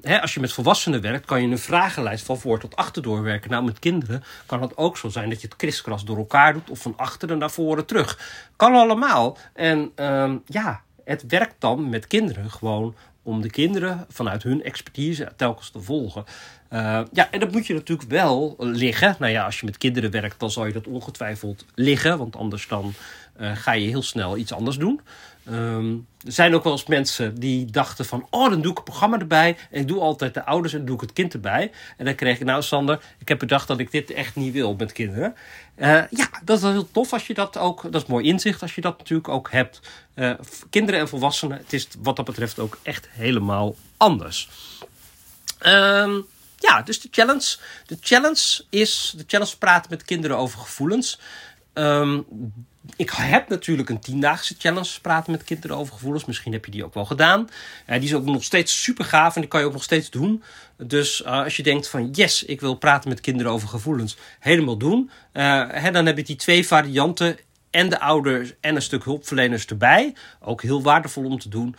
hè, 0.00 0.20
als 0.20 0.34
je 0.34 0.40
met 0.40 0.52
volwassenen 0.52 1.00
werkt, 1.00 1.26
kan 1.26 1.42
je 1.42 1.48
een 1.48 1.58
vragenlijst 1.58 2.24
van 2.24 2.38
voor 2.38 2.58
tot 2.58 2.76
achter 2.76 3.02
doorwerken. 3.02 3.50
Nou, 3.50 3.64
met 3.64 3.78
kinderen 3.78 4.24
kan 4.46 4.62
het 4.62 4.76
ook 4.76 4.96
zo 4.96 5.08
zijn 5.08 5.28
dat 5.28 5.40
je 5.40 5.46
het 5.46 5.56
kriskras 5.56 6.04
door 6.04 6.16
elkaar 6.16 6.52
doet 6.52 6.70
of 6.70 6.78
van 6.78 6.96
achteren 6.96 7.38
naar 7.38 7.50
voren 7.50 7.86
terug. 7.86 8.18
Kan 8.56 8.74
allemaal. 8.74 9.38
En 9.54 9.92
um, 9.96 10.42
ja, 10.46 10.82
het 11.04 11.24
werkt 11.28 11.54
dan 11.58 11.88
met 11.88 12.06
kinderen 12.06 12.50
gewoon 12.50 12.94
om 13.22 13.40
de 13.40 13.50
kinderen 13.50 14.06
vanuit 14.08 14.42
hun 14.42 14.62
expertise 14.62 15.32
telkens 15.36 15.70
te 15.70 15.80
volgen. 15.80 16.24
Uh, 16.72 17.00
ja, 17.12 17.30
en 17.30 17.40
dat 17.40 17.52
moet 17.52 17.66
je 17.66 17.74
natuurlijk 17.74 18.10
wel 18.10 18.54
liggen. 18.58 19.16
Nou 19.18 19.32
ja, 19.32 19.44
als 19.44 19.60
je 19.60 19.66
met 19.66 19.78
kinderen 19.78 20.10
werkt, 20.10 20.40
dan 20.40 20.50
zal 20.50 20.66
je 20.66 20.72
dat 20.72 20.86
ongetwijfeld 20.86 21.64
liggen. 21.74 22.18
Want 22.18 22.36
anders 22.36 22.68
dan 22.68 22.92
uh, 23.40 23.56
ga 23.56 23.72
je 23.72 23.88
heel 23.88 24.02
snel 24.02 24.36
iets 24.36 24.52
anders 24.52 24.76
doen. 24.76 25.00
Um, 25.50 26.06
er 26.24 26.32
zijn 26.32 26.54
ook 26.54 26.64
wel 26.64 26.72
eens 26.72 26.86
mensen 26.86 27.40
die 27.40 27.64
dachten 27.66 28.04
van... 28.04 28.26
oh, 28.30 28.50
dan 28.50 28.62
doe 28.62 28.70
ik 28.70 28.78
een 28.78 28.84
programma 28.84 29.18
erbij. 29.18 29.56
En 29.70 29.80
ik 29.80 29.88
doe 29.88 30.00
altijd 30.00 30.34
de 30.34 30.44
ouders 30.44 30.74
en 30.74 30.84
doe 30.84 30.94
ik 30.94 31.00
het 31.00 31.12
kind 31.12 31.32
erbij. 31.32 31.70
En 31.96 32.04
dan 32.04 32.14
kreeg 32.14 32.38
ik, 32.38 32.44
nou 32.44 32.62
Sander, 32.62 33.02
ik 33.18 33.28
heb 33.28 33.38
bedacht 33.38 33.68
dat 33.68 33.78
ik 33.78 33.90
dit 33.90 34.10
echt 34.10 34.36
niet 34.36 34.52
wil 34.52 34.74
met 34.74 34.92
kinderen. 34.92 35.34
Uh, 35.76 36.02
ja, 36.10 36.28
dat 36.44 36.56
is 36.56 36.62
heel 36.62 36.90
tof 36.90 37.12
als 37.12 37.26
je 37.26 37.34
dat 37.34 37.56
ook... 37.58 37.92
dat 37.92 38.02
is 38.02 38.08
mooi 38.08 38.26
inzicht 38.26 38.62
als 38.62 38.74
je 38.74 38.80
dat 38.80 38.98
natuurlijk 38.98 39.28
ook 39.28 39.50
hebt. 39.50 39.80
Uh, 40.14 40.32
kinderen 40.70 41.00
en 41.00 41.08
volwassenen, 41.08 41.58
het 41.58 41.72
is 41.72 41.88
wat 41.98 42.16
dat 42.16 42.24
betreft 42.24 42.58
ook 42.58 42.78
echt 42.82 43.08
helemaal 43.10 43.74
anders. 43.96 44.48
Um, 45.66 46.26
ja, 46.58 46.82
dus 46.82 47.00
de 47.00 47.08
challenge. 47.10 47.56
De 47.86 47.96
challenge 48.00 48.64
is... 48.70 49.14
de 49.16 49.24
challenge 49.26 49.58
praten 49.58 49.90
met 49.90 50.04
kinderen 50.04 50.36
over 50.36 50.58
gevoelens... 50.58 51.20
Um, 51.74 52.24
ik 52.96 53.10
heb 53.10 53.48
natuurlijk 53.48 53.88
een 53.88 54.00
tiendaagse 54.00 54.54
challenge 54.58 55.00
praten 55.00 55.32
met 55.32 55.44
kinderen 55.44 55.76
over 55.76 55.94
gevoelens. 55.94 56.24
Misschien 56.24 56.52
heb 56.52 56.64
je 56.64 56.70
die 56.70 56.84
ook 56.84 56.94
wel 56.94 57.04
gedaan. 57.04 57.48
Uh, 57.86 57.94
die 57.94 58.08
is 58.08 58.14
ook 58.14 58.24
nog 58.24 58.44
steeds 58.44 58.82
super 58.82 59.04
gaaf 59.04 59.34
en 59.34 59.40
die 59.40 59.50
kan 59.50 59.60
je 59.60 59.66
ook 59.66 59.72
nog 59.72 59.82
steeds 59.82 60.10
doen. 60.10 60.42
Dus 60.76 61.20
uh, 61.20 61.42
als 61.42 61.56
je 61.56 61.62
denkt 61.62 61.88
van 61.88 62.10
yes, 62.10 62.44
ik 62.44 62.60
wil 62.60 62.74
praten 62.74 63.08
met 63.08 63.20
kinderen 63.20 63.52
over 63.52 63.68
gevoelens, 63.68 64.16
helemaal 64.38 64.76
doen. 64.76 65.10
Uh, 65.32 65.64
hè, 65.70 65.90
dan 65.90 66.06
heb 66.06 66.16
je 66.16 66.24
die 66.24 66.36
twee 66.36 66.66
varianten 66.66 67.38
en 67.70 67.88
de 67.88 68.00
ouders 68.00 68.52
en 68.60 68.76
een 68.76 68.82
stuk 68.82 69.04
hulpverleners 69.04 69.66
erbij. 69.66 70.14
Ook 70.40 70.62
heel 70.62 70.82
waardevol 70.82 71.24
om 71.24 71.38
te 71.38 71.48
doen. 71.48 71.76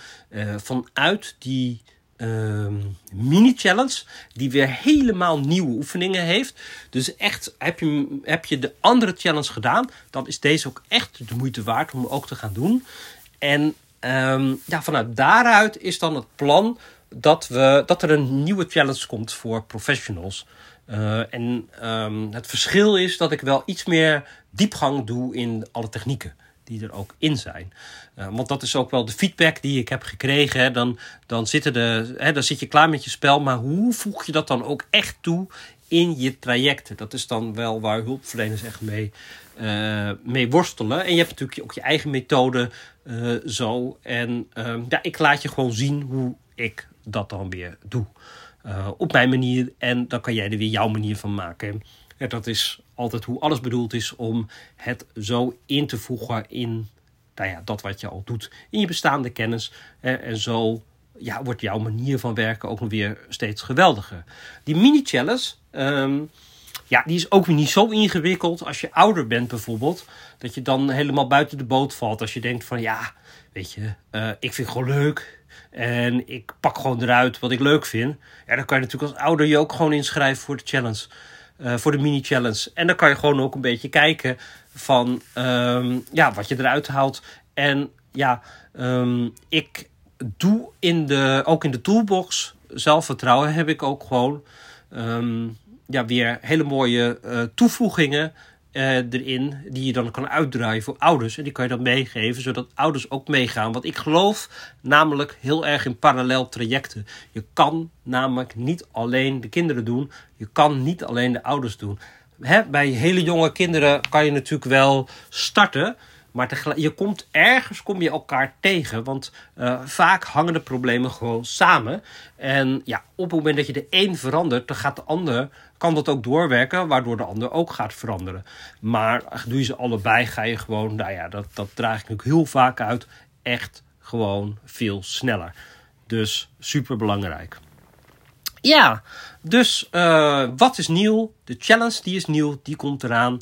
vanuit 0.58 1.36
die 1.40 1.82
Ehm, 2.24 2.74
mini-challenge. 3.14 4.02
Die 4.34 4.52
weer 4.52 4.70
helemaal 4.70 5.40
nieuwe 5.40 5.72
oefeningen 5.72 6.24
heeft. 6.24 6.62
Dus 6.90 7.16
echt, 7.16 7.56
heb 7.58 7.80
je, 7.80 8.20
heb 8.24 8.46
je 8.46 8.60
de 8.60 8.74
andere 8.80 9.14
challenge 9.18 9.52
gedaan, 9.52 9.90
dan 10.10 10.28
is 10.28 10.40
deze 10.40 10.68
ook 10.68 10.84
echt 10.88 11.28
de 11.28 11.36
moeite 11.36 11.64
waard 11.64 11.94
om 11.94 12.06
ook 12.06 12.28
te 12.28 12.36
gaan 12.36 12.54
doen. 12.54 12.86
En 13.38 13.62
um, 14.00 14.62
ja, 14.66 14.82
vanuit 14.82 15.16
daaruit 15.16 15.82
is 15.82 16.00
dan 16.00 16.16
het 16.16 16.26
plan 16.36 16.78
dat, 17.10 17.48
we, 17.48 17.84
dat 17.86 18.04
er 18.04 18.12
een 18.12 18.44
nieuwe 18.44 18.66
challenge 18.70 19.08
komt 19.08 19.34
voor 19.34 19.64
professionals. 19.64 20.46
Uh, 20.90 21.34
en 21.34 21.70
um, 21.84 22.34
het 22.34 22.48
verschil 22.48 22.98
is 22.98 23.18
dat 23.18 23.32
ik 23.32 23.42
wel 23.42 23.64
iets 23.66 23.86
meer 23.86 24.28
diepgang 24.50 25.06
doe 25.06 25.36
in 25.36 25.68
alle 25.72 25.90
technieken 25.90 26.36
die 26.64 26.84
er 26.84 26.92
ook 26.92 27.16
in 27.18 27.38
zijn. 27.38 27.74
Uh, 28.20 28.28
want 28.32 28.48
dat 28.48 28.64
is 28.64 28.76
ook 28.76 28.92
wel 28.92 29.06
de 29.06 29.12
feedback 29.12 29.62
die 29.62 29.80
ik 29.80 29.90
heb 29.90 30.04
gekregen. 30.04 30.74
Dan, 30.74 31.00
dan, 31.26 31.48
zitten 31.48 31.74
de, 31.74 32.16
hè, 32.18 32.32
dan 32.32 32.44
zit 32.44 32.60
je 32.60 32.66
klaar 32.66 32.90
met 32.90 33.04
je 33.04 33.10
spel, 33.10 33.40
maar 33.40 33.58
hoe 33.58 33.94
voeg 33.94 34.26
je 34.26 34.32
dat 34.32 34.48
dan 34.48 34.64
ook 34.64 34.86
echt 34.90 35.18
toe 35.22 35.48
in 35.88 36.20
je 36.20 36.40
trajecten? 36.40 36.98
Dat 36.98 37.14
is 37.14 37.28
dan 37.28 37.54
wel 37.54 37.82
waar 37.82 38.02
hulpverleners 38.02 38.64
echt 38.64 38.82
mee, 38.82 39.12
uh, 39.62 40.12
mee 40.24 40.50
worstelen. 40.50 41.04
En 41.04 41.12
je 41.12 41.18
hebt 41.18 41.30
natuurlijk 41.30 41.62
ook 41.62 41.74
je 41.74 41.82
eigen 41.82 42.10
methode 42.10 42.70
uh, 43.04 43.36
zo. 43.46 43.98
En 44.02 44.48
ja, 44.90 45.00
ik 45.02 45.20
laat 45.20 45.42
je 45.42 45.50
gewoon 45.50 45.74
zien 45.74 46.02
hoe 46.02 46.36
ik 46.56 46.88
dat 47.06 47.30
dan 47.30 47.50
weer 47.50 47.78
doe. 47.88 48.06
op 48.98 49.12
mijn 49.12 49.30
manier. 49.30 49.74
En 49.78 50.08
dan 50.08 50.22
kan 50.22 50.34
jij 50.34 50.52
er 50.52 50.58
weer 50.58 50.70
jouw 50.70 50.88
manier 50.88 51.18
van 51.18 51.34
maken. 51.34 51.82
Ja, 52.18 52.28
dat 52.28 52.48
is 52.48 52.83
altijd 52.96 53.24
hoe 53.24 53.40
alles 53.40 53.60
bedoeld 53.60 53.94
is 53.94 54.16
om 54.16 54.48
het 54.76 55.06
zo 55.16 55.58
in 55.66 55.88
te 55.88 55.98
voegen 55.98 56.46
in 56.50 56.88
nou 57.36 57.50
ja, 57.50 57.62
dat 57.66 57.82
wat 57.82 58.00
je 58.00 58.08
al 58.08 58.22
doet 58.26 58.52
in 58.70 58.80
je 58.80 58.88
bestaande 58.88 59.30
kennis. 59.30 59.72
En 60.00 60.38
zo 60.38 60.82
ja, 61.18 61.44
wordt 61.44 61.62
jouw 61.62 61.80
manier 61.80 62.20
van 62.20 62.34
werken 62.34 62.70
ook 62.70 62.80
weer 62.80 63.18
steeds 63.30 63.62
geweldiger. 63.62 64.24
Die 64.64 64.76
mini-challenge, 64.76 65.52
um, 65.72 66.30
ja, 66.88 67.04
die 67.06 67.16
is 67.16 67.32
ook 67.32 67.46
weer 67.46 67.56
niet 67.56 67.70
zo 67.70 67.90
ingewikkeld 67.90 68.66
als 68.66 68.82
je 68.82 68.92
ouder 68.92 69.28
bent 69.28 69.48
bijvoorbeeld. 69.48 70.06
Dat 70.38 70.54
je 70.54 70.62
dan 70.62 70.90
helemaal 70.90 71.28
buiten 71.28 71.58
de 71.58 71.64
boot 71.64 71.96
valt. 71.96 72.22
Als 72.22 72.34
je 72.34 72.42
denkt 72.42 72.64
van 72.64 72.82
ja, 72.82 73.14
weet 73.52 73.72
je, 73.72 73.94
uh, 74.12 74.30
ik 74.30 74.54
vind 74.54 74.68
het 74.68 74.78
gewoon 74.78 74.98
leuk. 74.98 75.42
En 75.70 76.28
ik 76.28 76.54
pak 76.60 76.78
gewoon 76.78 77.02
eruit 77.02 77.40
wat 77.40 77.52
ik 77.52 77.60
leuk 77.60 77.86
vind. 77.86 78.16
Ja, 78.48 78.56
dan 78.56 78.66
kan 78.66 78.78
je 78.78 78.84
natuurlijk 78.84 79.14
als 79.14 79.22
ouder 79.22 79.46
je 79.46 79.58
ook 79.58 79.74
gewoon 79.74 79.94
inschrijven 79.94 80.44
voor 80.44 80.58
de 80.58 80.64
challenge. 80.66 81.06
Uh, 81.58 81.78
voor 81.78 81.92
de 81.92 81.98
mini-challenge. 81.98 82.72
En 82.74 82.88
dan 82.88 82.96
kan 82.96 83.10
je 83.10 83.16
gewoon 83.16 83.42
ook 83.42 83.56
een 83.56 83.62
beetje 83.62 83.90
kijken 83.90 84.38
van 84.76 85.22
ehm, 85.34 86.00
ja, 86.12 86.34
wat 86.34 86.48
je 86.48 86.60
eruit 86.60 86.88
haalt. 86.88 87.22
En 87.54 87.90
ja, 88.12 88.42
ehm, 88.74 89.30
ik 89.50 89.90
doe 90.38 90.70
in 90.80 91.06
de, 91.06 91.42
ook 91.46 91.64
in 91.64 91.72
de 91.72 91.82
toolbox 91.82 92.56
zelfvertrouwen 92.68 93.54
heb 93.54 93.70
ik 93.70 93.84
ook 93.84 94.04
gewoon 94.04 94.44
ehm, 94.90 95.48
ja, 95.88 96.06
weer 96.06 96.38
hele 96.42 96.64
mooie 96.64 97.20
uh, 97.26 97.42
toevoegingen 97.56 98.34
uh, 98.74 98.96
erin 98.96 99.58
die 99.70 99.86
je 99.86 99.94
dan 99.94 100.12
kan 100.12 100.30
uitdraaien 100.30 100.84
voor 100.84 100.96
ouders. 100.98 101.38
En 101.38 101.44
die 101.44 101.52
kan 101.52 101.64
je 101.64 101.70
dan 101.70 101.82
meegeven, 101.82 102.42
zodat 102.42 102.68
ouders 102.74 103.10
ook 103.10 103.28
meegaan. 103.28 103.72
Want 103.72 103.86
ik 103.86 103.98
geloof 103.98 104.50
namelijk 104.82 105.38
heel 105.40 105.66
erg 105.66 105.86
in 105.86 106.00
parallel 106.00 106.50
trajecten. 106.50 107.08
Je 107.32 107.44
kan 107.54 107.92
namelijk 108.04 108.56
niet 108.56 108.86
alleen 108.92 109.42
de 109.42 109.50
kinderen 109.50 109.86
doen, 109.86 110.12
je 110.36 110.50
kan 110.52 110.84
niet 110.84 111.04
alleen 111.04 111.34
de 111.34 111.44
ouders 111.44 111.78
doen. 111.78 112.00
Hè, 112.42 112.64
bij 112.64 112.88
hele 112.88 113.24
jonge 113.24 113.52
kinderen 113.52 114.02
kan 114.10 114.26
je 114.26 114.32
natuurlijk 114.32 114.70
wel 114.70 115.10
starten. 115.30 115.96
Maar 116.34 116.80
je 116.80 116.90
komt 116.90 117.28
ergens 117.32 117.84
kom 117.84 118.02
je 118.02 118.10
elkaar 118.10 118.56
tegen. 118.60 119.04
Want 119.04 119.32
uh, 119.58 119.80
vaak 119.86 120.24
hangen 120.24 120.54
de 120.54 120.60
problemen 120.60 121.12
gewoon 121.12 121.46
samen. 121.46 122.04
En 122.36 122.82
ja, 122.86 123.04
op 123.16 123.26
het 123.26 123.34
moment 123.34 123.56
dat 123.56 123.68
je 123.68 123.74
de 123.74 123.88
een 123.90 124.18
verandert, 124.18 124.68
dan 124.68 124.78
gaat 124.78 124.96
de 124.96 125.04
ander, 125.04 125.50
kan 125.78 125.94
dat 125.94 126.10
ook 126.10 126.24
doorwerken, 126.24 126.88
waardoor 126.88 127.18
de 127.18 127.24
ander 127.24 127.52
ook 127.52 127.72
gaat 127.72 127.94
veranderen. 127.94 128.46
Maar 128.80 129.44
doe 129.48 129.58
je 129.58 129.64
ze 129.64 129.76
allebei, 129.76 130.26
ga 130.26 130.42
je 130.42 130.58
gewoon, 130.58 130.96
nou 130.96 131.12
ja, 131.12 131.30
dat, 131.30 131.48
dat 131.54 131.70
draag 131.74 132.02
ik 132.02 132.10
natuurlijk 132.10 132.28
heel 132.28 132.46
vaak 132.46 132.82
uit, 132.82 133.08
echt 133.42 133.84
gewoon 134.00 134.58
veel 134.66 135.04
sneller. 135.04 135.54
Dus 136.08 136.50
super 136.60 136.98
belangrijk. 136.98 137.60
Ja, 138.62 139.04
dus 139.42 139.88
uh, 139.92 140.50
wat 140.58 140.78
is 140.78 140.88
nieuw? 140.88 141.34
De 141.44 141.56
challenge 141.60 142.00
die 142.04 142.16
is 142.16 142.26
nieuw, 142.26 142.60
die 142.64 142.76
komt 142.76 143.04
eraan. 143.04 143.40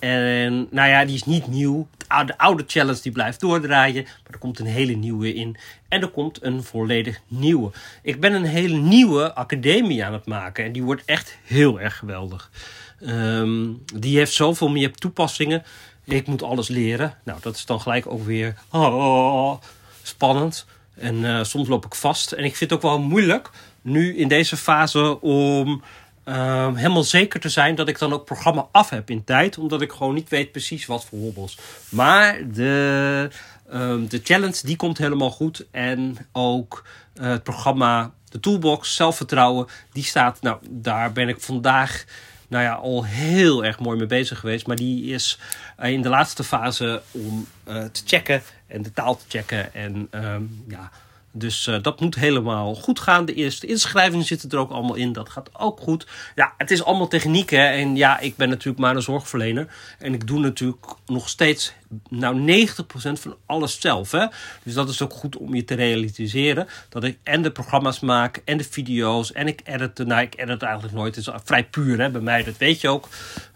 En 0.00 0.66
nou 0.70 0.88
ja, 0.88 1.04
die 1.04 1.14
is 1.14 1.24
niet 1.24 1.46
nieuw. 1.46 1.86
De 2.26 2.38
oude 2.38 2.64
challenge 2.66 3.00
die 3.02 3.12
blijft 3.12 3.40
doordraaien. 3.40 4.02
Maar 4.02 4.32
er 4.32 4.38
komt 4.38 4.58
een 4.58 4.66
hele 4.66 4.92
nieuwe 4.92 5.34
in. 5.34 5.56
En 5.88 6.00
er 6.00 6.08
komt 6.08 6.42
een 6.42 6.62
volledig 6.62 7.20
nieuwe. 7.28 7.70
Ik 8.02 8.20
ben 8.20 8.32
een 8.32 8.44
hele 8.44 8.76
nieuwe 8.76 9.34
academie 9.34 10.04
aan 10.04 10.12
het 10.12 10.26
maken. 10.26 10.64
En 10.64 10.72
die 10.72 10.82
wordt 10.82 11.02
echt 11.04 11.36
heel 11.44 11.80
erg 11.80 11.96
geweldig. 11.96 12.50
Um, 13.00 13.82
die 13.94 14.16
heeft 14.16 14.32
zoveel 14.32 14.68
meer 14.68 14.92
toepassingen. 14.92 15.62
Ik 16.04 16.26
moet 16.26 16.42
alles 16.42 16.68
leren. 16.68 17.14
Nou, 17.24 17.38
dat 17.42 17.54
is 17.54 17.66
dan 17.66 17.80
gelijk 17.80 18.06
ook 18.06 18.24
weer 18.24 18.54
oh, 18.70 19.54
spannend. 20.02 20.66
En 20.94 21.14
uh, 21.14 21.42
soms 21.42 21.68
loop 21.68 21.84
ik 21.84 21.94
vast. 21.94 22.32
En 22.32 22.44
ik 22.44 22.56
vind 22.56 22.70
het 22.70 22.72
ook 22.72 22.90
wel 22.90 23.00
moeilijk 23.00 23.50
nu 23.82 24.16
in 24.16 24.28
deze 24.28 24.56
fase 24.56 25.20
om 25.20 25.82
uh, 26.24 26.74
helemaal 26.74 27.02
zeker 27.02 27.40
te 27.40 27.48
zijn 27.48 27.74
dat 27.74 27.88
ik 27.88 27.98
dan 27.98 28.12
ook 28.12 28.24
programma 28.24 28.68
af 28.72 28.90
heb 28.90 29.10
in 29.10 29.24
tijd. 29.24 29.58
Omdat 29.58 29.80
ik 29.80 29.92
gewoon 29.92 30.14
niet 30.14 30.28
weet 30.28 30.52
precies 30.52 30.86
wat 30.86 31.04
voor 31.04 31.18
hobbels. 31.18 31.58
Maar 31.88 32.52
de, 32.52 33.28
uh, 33.72 33.94
de 34.08 34.20
challenge 34.22 34.60
die 34.62 34.76
komt 34.76 34.98
helemaal 34.98 35.30
goed. 35.30 35.66
En 35.70 36.16
ook 36.32 36.84
uh, 37.14 37.26
het 37.26 37.42
programma, 37.42 38.12
de 38.28 38.40
toolbox, 38.40 38.94
zelfvertrouwen, 38.94 39.66
die 39.92 40.04
staat. 40.04 40.42
Nou, 40.42 40.58
daar 40.70 41.12
ben 41.12 41.28
ik 41.28 41.40
vandaag 41.40 42.04
nou 42.48 42.64
ja, 42.64 42.72
al 42.72 43.04
heel 43.04 43.64
erg 43.64 43.78
mooi 43.78 43.98
mee 43.98 44.06
bezig 44.06 44.38
geweest. 44.38 44.66
Maar 44.66 44.76
die 44.76 45.12
is 45.12 45.38
uh, 45.80 45.90
in 45.90 46.02
de 46.02 46.08
laatste 46.08 46.44
fase 46.44 47.02
om 47.10 47.46
uh, 47.68 47.84
te 47.84 48.02
checken 48.04 48.42
en 48.66 48.82
de 48.82 48.92
taal 48.92 49.16
te 49.16 49.24
checken. 49.28 49.74
En 49.74 50.08
um, 50.10 50.64
ja, 50.68 50.90
dus 51.36 51.66
uh, 51.66 51.76
dat 51.82 52.00
moet 52.00 52.14
helemaal 52.14 52.74
goed 52.74 53.00
gaan. 53.00 53.24
De 53.24 53.34
eerste 53.34 53.66
inschrijvingen 53.66 54.24
zitten 54.24 54.50
er 54.50 54.58
ook 54.58 54.70
allemaal 54.70 54.94
in. 54.94 55.12
Dat 55.12 55.28
gaat 55.28 55.50
ook 55.52 55.80
goed. 55.80 56.06
Ja, 56.34 56.54
het 56.58 56.70
is 56.70 56.84
allemaal 56.84 57.08
techniek. 57.08 57.50
Hè? 57.50 57.66
En 57.66 57.96
ja, 57.96 58.18
ik 58.18 58.36
ben 58.36 58.48
natuurlijk 58.48 58.78
maar 58.78 58.96
een 58.96 59.02
zorgverlener. 59.02 59.74
En 59.98 60.14
ik 60.14 60.26
doe 60.26 60.38
natuurlijk 60.38 60.86
nog 61.06 61.28
steeds 61.28 61.72
nou 62.08 62.66
90% 62.66 62.74
van 63.12 63.36
alles 63.46 63.80
zelf. 63.80 64.10
Hè? 64.10 64.26
Dus 64.62 64.74
dat 64.74 64.88
is 64.88 65.02
ook 65.02 65.12
goed 65.12 65.36
om 65.36 65.54
je 65.54 65.64
te 65.64 65.74
realiseren. 65.74 66.66
Dat 66.88 67.04
ik 67.04 67.18
en 67.22 67.42
de 67.42 67.50
programma's 67.50 68.00
maak 68.00 68.42
en 68.44 68.56
de 68.56 68.64
video's. 68.64 69.32
En 69.32 69.46
ik 69.46 69.60
edit. 69.64 69.98
Nou, 70.06 70.22
ik 70.22 70.36
edit 70.36 70.62
eigenlijk 70.62 70.94
nooit. 70.94 71.16
Het 71.16 71.26
is 71.26 71.32
vrij 71.44 71.64
puur 71.64 72.00
hè, 72.00 72.10
bij 72.10 72.20
mij. 72.20 72.42
Dat 72.42 72.56
weet 72.56 72.80
je 72.80 72.88
ook. 72.88 73.08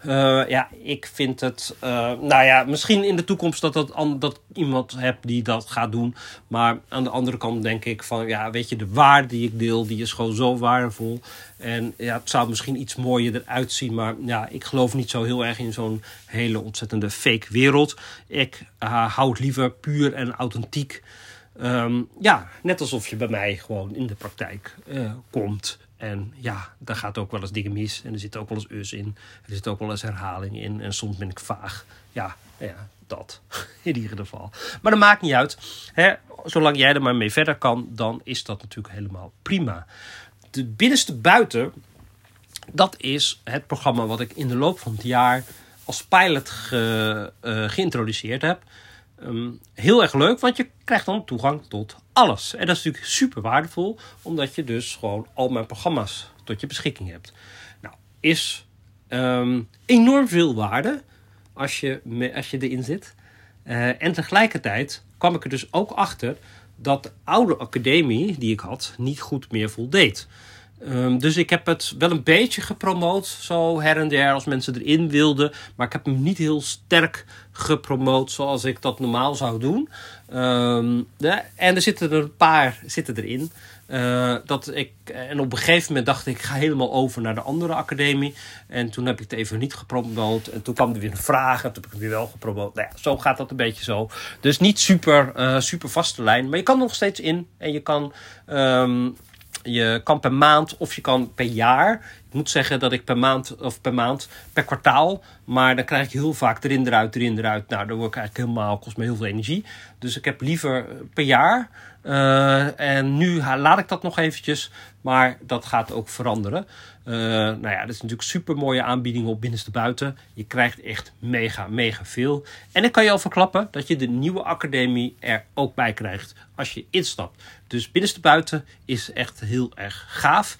Uh, 0.05 0.49
ja, 0.49 0.67
ik 0.83 1.09
vind 1.13 1.39
het. 1.39 1.75
Uh, 1.83 1.89
nou 2.21 2.43
ja, 2.43 2.63
misschien 2.63 3.03
in 3.03 3.15
de 3.15 3.23
toekomst 3.23 3.61
dat, 3.61 3.73
dat, 4.19 4.39
iemand 4.53 4.95
hebt 4.97 5.27
die 5.27 5.43
dat 5.43 5.69
gaat 5.69 5.91
doen. 5.91 6.15
Maar 6.47 6.77
aan 6.87 7.03
de 7.03 7.09
andere 7.09 7.37
kant 7.37 7.63
denk 7.63 7.85
ik 7.85 8.03
van. 8.03 8.27
Ja, 8.27 8.51
weet 8.51 8.69
je, 8.69 8.75
de 8.75 8.87
waarde 8.87 9.27
die 9.27 9.47
ik 9.47 9.59
deel, 9.59 9.87
die 9.87 10.01
is 10.01 10.13
gewoon 10.13 10.35
zo 10.35 10.57
waardevol. 10.57 11.21
En 11.57 11.93
ja, 11.97 12.13
het 12.17 12.29
zou 12.29 12.49
misschien 12.49 12.79
iets 12.79 12.95
mooier 12.95 13.35
eruit 13.35 13.71
zien. 13.71 13.93
Maar 13.93 14.15
ja, 14.25 14.47
ik 14.47 14.63
geloof 14.63 14.93
niet 14.93 15.09
zo 15.09 15.23
heel 15.23 15.45
erg 15.45 15.59
in 15.59 15.73
zo'n 15.73 16.03
hele 16.25 16.59
ontzettende 16.59 17.09
fake 17.09 17.47
wereld. 17.49 17.95
Ik 18.29 18.65
uh, 18.83 19.15
hou 19.15 19.29
het 19.29 19.39
liever 19.39 19.71
puur 19.71 20.13
en 20.13 20.31
authentiek. 20.31 21.03
Um, 21.61 22.09
ja, 22.19 22.49
net 22.61 22.81
alsof 22.81 23.07
je 23.07 23.15
bij 23.15 23.27
mij 23.27 23.57
gewoon 23.57 23.95
in 23.95 24.07
de 24.07 24.15
praktijk 24.15 24.75
uh, 24.87 25.11
komt. 25.29 25.79
En 25.97 26.33
ja, 26.35 26.73
daar 26.77 26.95
gaat 26.95 27.17
ook 27.17 27.31
wel 27.31 27.41
eens 27.41 27.51
dingen 27.51 27.73
mis. 27.73 28.01
En 28.05 28.13
er 28.13 28.19
zit 28.19 28.37
ook 28.37 28.49
wel 28.49 28.57
eens 28.57 28.71
us 28.71 28.93
in. 28.93 29.15
Er 29.45 29.53
zit 29.53 29.67
ook 29.67 29.79
wel 29.79 29.91
eens 29.91 30.01
herhaling 30.01 30.61
in. 30.61 30.81
En 30.81 30.93
soms 30.93 31.17
ben 31.17 31.29
ik 31.29 31.39
vaag. 31.39 31.85
Ja, 32.11 32.35
ja 32.57 32.87
dat. 33.07 33.41
In 33.81 33.95
ieder 33.95 34.17
geval. 34.17 34.49
Maar 34.81 34.91
dat 34.91 35.01
maakt 35.01 35.21
niet 35.21 35.33
uit. 35.33 35.57
Hè? 35.93 36.13
Zolang 36.45 36.77
jij 36.77 36.93
er 36.93 37.01
maar 37.01 37.15
mee 37.15 37.31
verder 37.31 37.55
kan, 37.55 37.87
dan 37.91 38.21
is 38.23 38.43
dat 38.43 38.61
natuurlijk 38.61 38.93
helemaal 38.93 39.31
prima. 39.41 39.85
De 40.49 40.65
binnenste 40.65 41.15
buiten, 41.15 41.73
dat 42.71 42.95
is 42.97 43.41
het 43.43 43.67
programma 43.67 44.05
wat 44.05 44.19
ik 44.19 44.33
in 44.33 44.47
de 44.47 44.55
loop 44.55 44.79
van 44.79 44.91
het 44.91 45.03
jaar 45.03 45.43
als 45.89 46.05
pilot 46.05 46.49
ge, 46.49 47.33
uh, 47.43 47.69
geïntroduceerd 47.69 48.41
heb. 48.41 48.63
Um, 49.23 49.59
heel 49.73 50.01
erg 50.01 50.13
leuk, 50.13 50.39
want 50.39 50.57
je 50.57 50.69
krijgt 50.83 51.05
dan 51.05 51.25
toegang 51.25 51.65
tot 51.67 51.95
alles. 52.13 52.55
En 52.55 52.65
dat 52.67 52.77
is 52.77 52.83
natuurlijk 52.83 53.11
super 53.11 53.41
waardevol, 53.41 53.99
omdat 54.21 54.55
je 54.55 54.63
dus 54.63 54.95
gewoon 54.95 55.27
al 55.33 55.49
mijn 55.49 55.65
programma's 55.65 56.31
tot 56.43 56.59
je 56.59 56.67
beschikking 56.67 57.09
hebt. 57.09 57.33
Nou, 57.81 57.95
is 58.19 58.67
um, 59.07 59.69
enorm 59.85 60.27
veel 60.27 60.55
waarde 60.55 61.03
als 61.53 61.79
je, 61.79 62.31
als 62.35 62.49
je 62.49 62.57
erin 62.57 62.83
zit. 62.83 63.15
Uh, 63.63 64.03
en 64.03 64.13
tegelijkertijd 64.13 65.03
kwam 65.17 65.35
ik 65.35 65.43
er 65.43 65.49
dus 65.49 65.73
ook 65.73 65.91
achter 65.91 66.37
dat 66.75 67.03
de 67.03 67.11
oude 67.23 67.57
academie 67.57 68.37
die 68.37 68.51
ik 68.51 68.59
had 68.59 68.93
niet 68.97 69.21
goed 69.21 69.51
meer 69.51 69.69
voldeed. 69.69 70.27
Um, 70.87 71.19
dus 71.19 71.37
ik 71.37 71.49
heb 71.49 71.65
het 71.65 71.95
wel 71.97 72.11
een 72.11 72.23
beetje 72.23 72.61
gepromoot, 72.61 73.27
zo 73.27 73.81
her 73.81 73.97
en 73.97 74.07
der, 74.07 74.33
als 74.33 74.45
mensen 74.45 74.81
erin 74.81 75.09
wilden. 75.09 75.51
Maar 75.75 75.87
ik 75.87 75.93
heb 75.93 76.05
hem 76.05 76.21
niet 76.21 76.37
heel 76.37 76.61
sterk 76.61 77.25
gepromoot 77.51 78.31
zoals 78.31 78.63
ik 78.63 78.81
dat 78.81 78.99
normaal 78.99 79.35
zou 79.35 79.59
doen. 79.59 79.89
De, 81.17 81.41
en 81.55 81.75
er 81.75 81.81
zitten 81.81 82.11
er 82.11 82.21
een 82.21 82.35
paar 82.35 82.79
zitten 82.85 83.15
erin. 83.15 83.51
Uh, 83.87 84.35
dat 84.45 84.75
ik, 84.75 84.91
en 85.03 85.39
op 85.39 85.51
een 85.51 85.57
gegeven 85.57 85.87
moment 85.87 86.05
dacht 86.05 86.25
ik, 86.25 86.35
ik 86.35 86.41
ga 86.41 86.53
helemaal 86.53 86.93
over 86.93 87.21
naar 87.21 87.35
de 87.35 87.41
andere 87.41 87.73
academie. 87.73 88.35
En 88.67 88.89
toen 88.89 89.05
heb 89.05 89.21
ik 89.21 89.29
het 89.29 89.39
even 89.39 89.59
niet 89.59 89.73
gepromoot. 89.73 90.47
En 90.47 90.61
toen 90.61 90.73
kwam 90.73 90.93
er 90.93 90.99
weer 90.99 91.11
een 91.11 91.17
vraag. 91.17 91.63
En 91.63 91.71
toen 91.71 91.83
heb 91.83 91.85
ik 91.85 91.91
het 91.91 91.99
weer 91.99 92.09
wel 92.09 92.27
gepromoot. 92.27 92.75
Nou 92.75 92.87
ja, 92.91 92.97
zo 92.97 93.17
gaat 93.17 93.37
dat 93.37 93.51
een 93.51 93.57
beetje 93.57 93.83
zo. 93.83 94.09
Dus 94.39 94.59
niet 94.59 94.79
super, 94.79 95.31
uh, 95.37 95.59
super 95.59 95.89
vaste 95.89 96.23
lijn. 96.23 96.49
Maar 96.49 96.57
je 96.57 96.63
kan 96.63 96.77
nog 96.77 96.95
steeds 96.95 97.19
in. 97.19 97.47
En 97.57 97.71
je 97.71 97.79
kan 97.79 98.13
um, 98.49 99.17
je 99.63 100.01
kan 100.03 100.19
per 100.19 100.33
maand 100.33 100.77
of 100.77 100.93
je 100.93 101.01
kan 101.01 101.33
per 101.33 101.45
jaar. 101.45 101.93
Ik 102.27 102.33
moet 102.33 102.49
zeggen 102.49 102.79
dat 102.79 102.91
ik 102.91 103.03
per 103.03 103.17
maand 103.17 103.55
of 103.55 103.81
per 103.81 103.93
maand, 103.93 104.29
per 104.53 104.63
kwartaal. 104.63 105.23
Maar 105.45 105.75
dan 105.75 105.85
krijg 105.85 106.05
ik 106.05 106.11
heel 106.11 106.33
vaak 106.33 106.63
erin, 106.63 106.87
eruit, 106.87 107.15
erin, 107.15 107.37
eruit. 107.37 107.69
Nou, 107.69 107.87
dan 107.87 107.97
word 107.97 108.09
ik 108.09 108.15
eigenlijk 108.15 108.49
helemaal, 108.49 108.77
kost 108.77 108.97
me 108.97 109.03
heel 109.03 109.15
veel 109.15 109.25
energie. 109.25 109.65
Dus 109.99 110.17
ik 110.17 110.25
heb 110.25 110.41
liever 110.41 110.85
per 111.13 111.23
jaar. 111.23 111.69
Uh, 112.09 112.79
en 112.79 113.17
nu 113.17 113.41
laat 113.43 113.79
ik 113.79 113.87
dat 113.87 114.03
nog 114.03 114.17
eventjes. 114.17 114.71
Maar 115.01 115.37
dat 115.41 115.65
gaat 115.65 115.91
ook 115.91 116.09
veranderen. 116.09 116.67
Uh, 117.05 117.15
nou 117.15 117.69
ja, 117.69 117.79
dat 117.79 117.89
is 117.89 118.01
natuurlijk 118.01 118.29
super 118.29 118.55
mooie 118.55 118.83
aanbiedingen 118.83 119.29
op 119.29 119.41
binnenste 119.41 119.71
buiten. 119.71 120.17
Je 120.33 120.43
krijgt 120.43 120.81
echt 120.81 121.13
mega, 121.19 121.67
mega 121.67 122.05
veel. 122.05 122.45
En 122.71 122.83
ik 122.83 122.91
kan 122.91 123.03
je 123.03 123.11
al 123.11 123.19
verklappen 123.19 123.67
dat 123.71 123.87
je 123.87 123.95
de 123.95 124.07
nieuwe 124.07 124.43
academie 124.43 125.15
er 125.19 125.45
ook 125.53 125.75
bij 125.75 125.93
krijgt 125.93 126.35
als 126.55 126.73
je 126.73 126.85
instapt. 126.89 127.43
Dus 127.67 127.91
binnenste 127.91 128.19
buiten 128.19 128.65
is 128.85 129.13
echt 129.13 129.39
heel 129.39 129.71
erg 129.75 130.05
gaaf. 130.07 130.57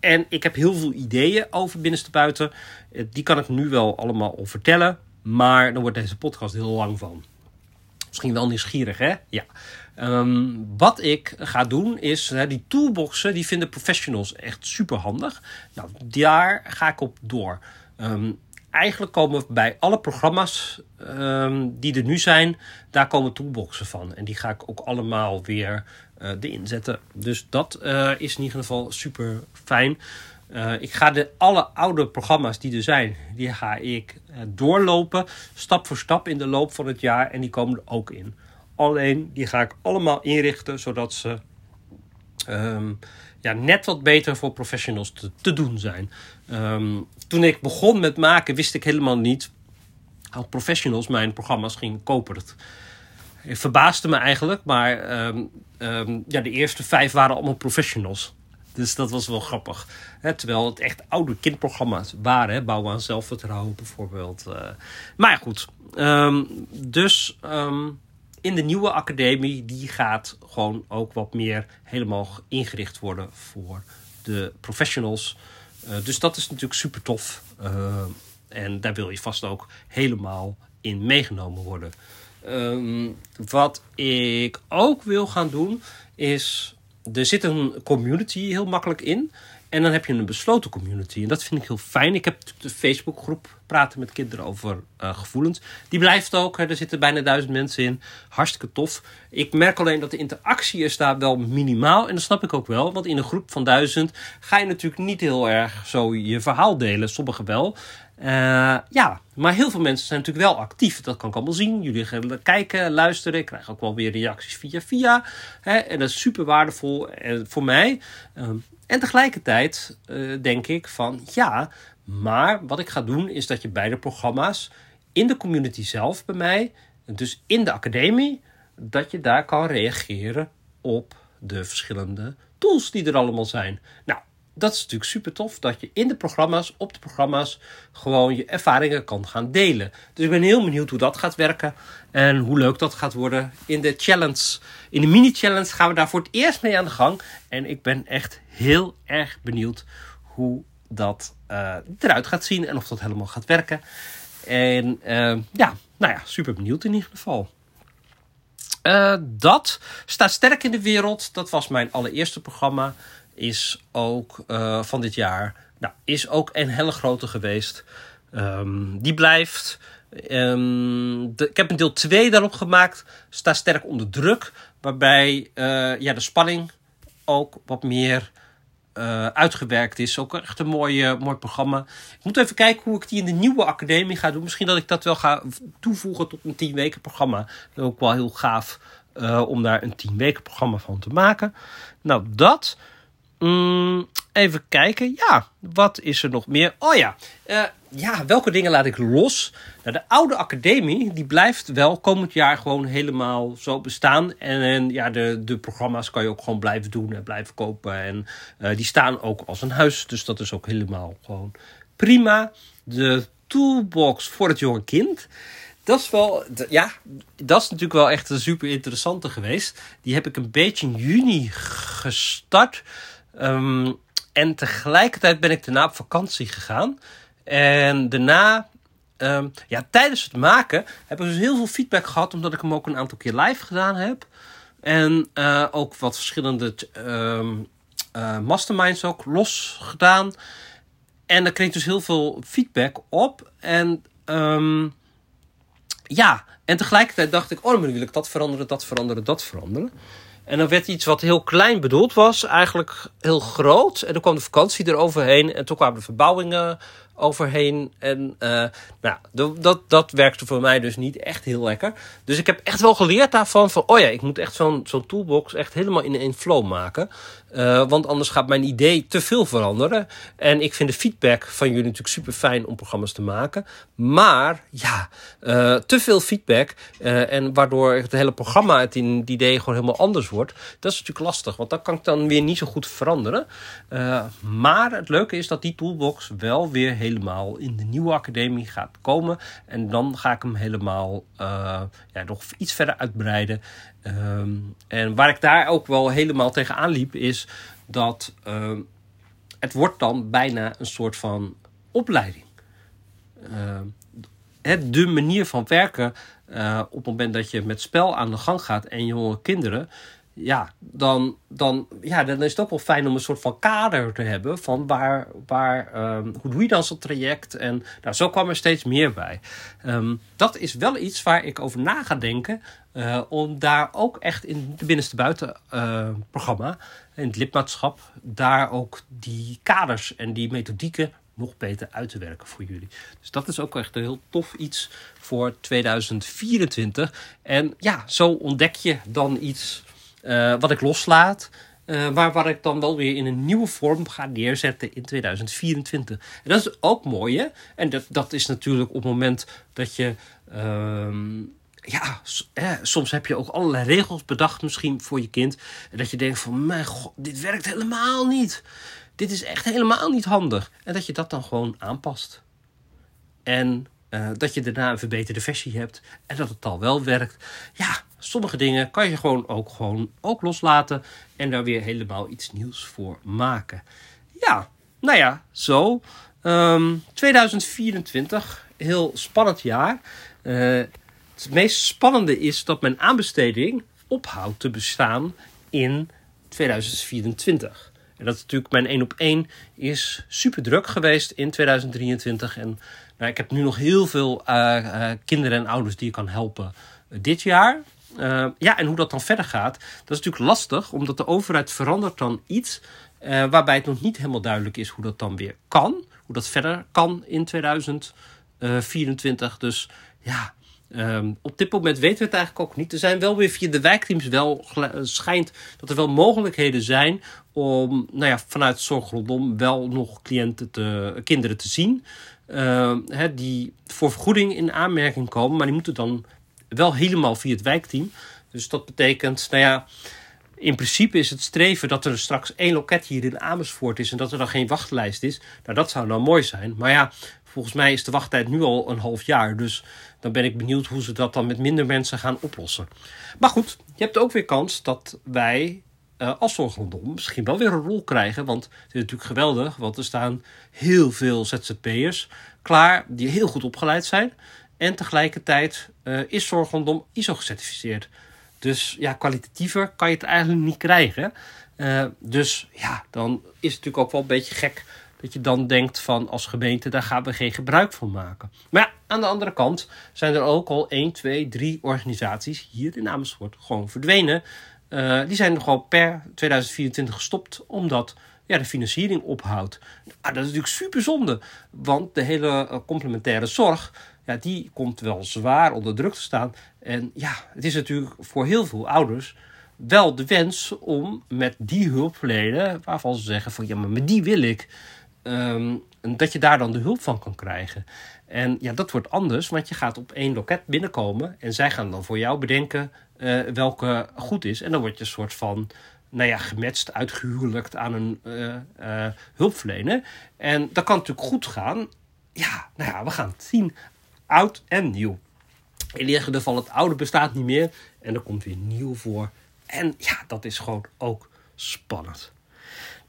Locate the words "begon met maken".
47.60-48.54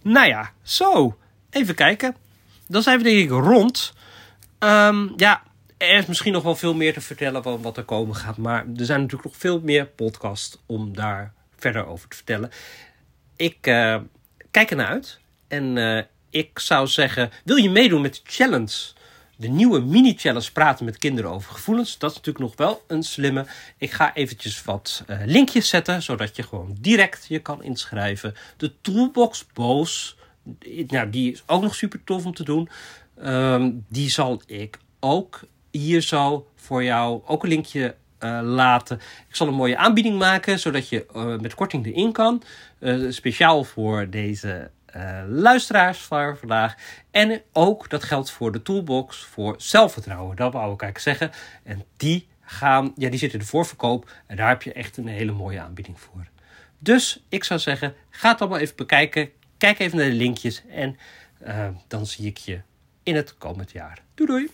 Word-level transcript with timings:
Nou 0.02 0.28
ja, 0.28 0.52
zo. 0.62 1.18
Even 1.50 1.76
kijken. 1.76 2.16
Dan 2.68 2.82
zijn 2.82 2.98
we 2.98 3.04
denk 3.04 3.18
ik 3.18 3.30
rond. 3.30 3.94
Um, 4.60 5.14
ja, 5.16 5.44
er 5.78 5.98
is 5.98 6.06
misschien 6.06 6.34
nog 6.34 6.44
wel 6.44 6.56
veel 6.56 6.74
meer 6.74 6.94
te 6.94 7.02
vertellen 7.02 7.44
van 7.44 7.62
wat 7.62 7.78
er 7.78 7.84
komen 7.84 8.16
gaat. 8.16 8.38
Maar 8.38 8.66
er 8.78 8.86
zijn 8.86 9.02
natuurlijk 9.02 9.30
nog 9.30 9.38
veel 9.38 9.60
meer 9.60 9.86
podcasts 9.86 10.58
om 10.66 10.96
daar 10.96 11.34
verder 11.58 11.86
over 11.86 12.10
te 12.10 12.16
vertellen. 12.16 12.52
Ik 13.36 13.68
uh, 13.68 13.98
kijk 14.52 14.70
ernaar 14.70 14.88
uit. 14.88 15.20
En 15.48 15.76
uh, 15.76 16.02
ik 16.30 16.60
zou 16.60 16.88
zeggen, 16.88 17.32
wil 17.44 17.56
je 17.56 17.70
meedoen 17.70 18.02
met 18.02 18.14
de 18.14 18.22
challenge? 18.24 18.92
De 19.44 19.50
nieuwe 19.50 19.80
mini-challenge 19.80 20.52
praten 20.52 20.86
met 20.86 20.98
kinderen 20.98 21.32
over 21.32 21.52
gevoelens. 21.52 21.98
Dat 21.98 22.10
is 22.10 22.16
natuurlijk 22.16 22.46
nog 22.46 22.56
wel 22.56 22.84
een 22.88 23.04
slimme. 23.04 23.46
Ik 23.78 23.92
ga 23.92 24.14
eventjes 24.16 24.64
wat 24.64 25.04
uh, 25.10 25.18
linkjes 25.26 25.70
zetten, 25.70 26.02
zodat 26.02 26.36
je 26.36 26.44
gewoon 26.44 26.78
direct 26.80 27.26
je 27.28 27.40
kan 27.40 27.64
inschrijven. 27.64 28.36
De 28.58 28.74
Toolbox 28.82 29.46
Boos, 29.54 30.18
nou, 30.88 31.10
die 31.10 31.32
is 31.32 31.44
ook 31.46 31.62
nog 31.62 31.76
super 31.76 32.04
tof 32.04 32.26
om 32.26 32.34
te 32.34 32.44
doen. 32.44 32.70
Um, 33.24 33.86
die 33.90 34.10
zal 34.10 34.42
ik 34.46 34.78
ook 35.00 35.42
hier 35.72 36.02
zo 36.02 36.48
voor 36.56 36.84
jou 36.84 37.22
ook 37.26 37.44
een 37.44 37.50
linkje 37.50 37.96
uh, 38.20 38.40
laten. 38.44 39.00
Ik 39.30 39.36
zal 39.36 39.48
een 39.48 39.54
mooie 39.54 39.78
aanbieding 39.78 40.18
maken, 40.18 40.60
zodat 40.60 40.90
je 40.90 41.06
uh, 41.16 41.40
met 41.40 41.56
korting 41.56 41.86
erin 41.86 42.12
kan. 42.12 42.44
speciaal 43.10 43.64
voor 43.64 44.10
deze 44.10 44.72
uh, 44.96 45.22
luisteraars 45.28 46.00
van 46.00 46.38
vandaag. 46.38 46.76
En 47.12 47.42
ook 47.52 47.90
dat 47.90 48.04
geldt 48.04 48.32
voor 48.32 48.52
de 48.52 48.62
toolbox 48.62 49.18
voor 49.24 49.56
zelfvertrouwen. 49.58 50.36
Dat 50.36 50.54
wou 50.54 50.74
ik 50.74 50.82
eigenlijk 50.82 51.20
zeggen. 51.20 51.42
En 51.64 51.84
die 51.98 52.28
gaan, 52.42 52.94
ja, 52.96 53.10
die 53.10 53.20
zitten 53.20 53.40
in 53.40 53.46
de 53.46 53.52
voorverkoop. 53.52 54.12
En 54.28 54.36
daar 54.36 54.50
heb 54.50 54.62
je 54.62 54.74
echt 54.74 54.98
een 54.98 55.08
hele 55.08 55.32
mooie 55.32 55.62
aanbieding 55.62 56.00
voor. 56.00 56.28
Dus 56.80 57.24
ik 57.30 57.44
zou 57.44 57.60
zeggen, 57.60 57.96
ga 58.10 58.32
het 58.32 58.42
allemaal 58.42 58.60
even 58.60 58.76
bekijken. 58.76 59.30
Kijk 59.58 59.80
even 59.80 59.98
naar 59.98 60.10
de 60.10 60.16
linkjes. 60.16 60.64
En 60.70 60.98
uh, 61.48 61.68
dan 61.88 62.06
zie 62.06 62.26
ik 62.26 62.38
je 62.38 62.62
in 63.04 63.16
het 63.16 63.38
komend 63.38 63.72
jaar. 63.72 64.00
Doei 64.16 64.30
doei! 64.30 64.52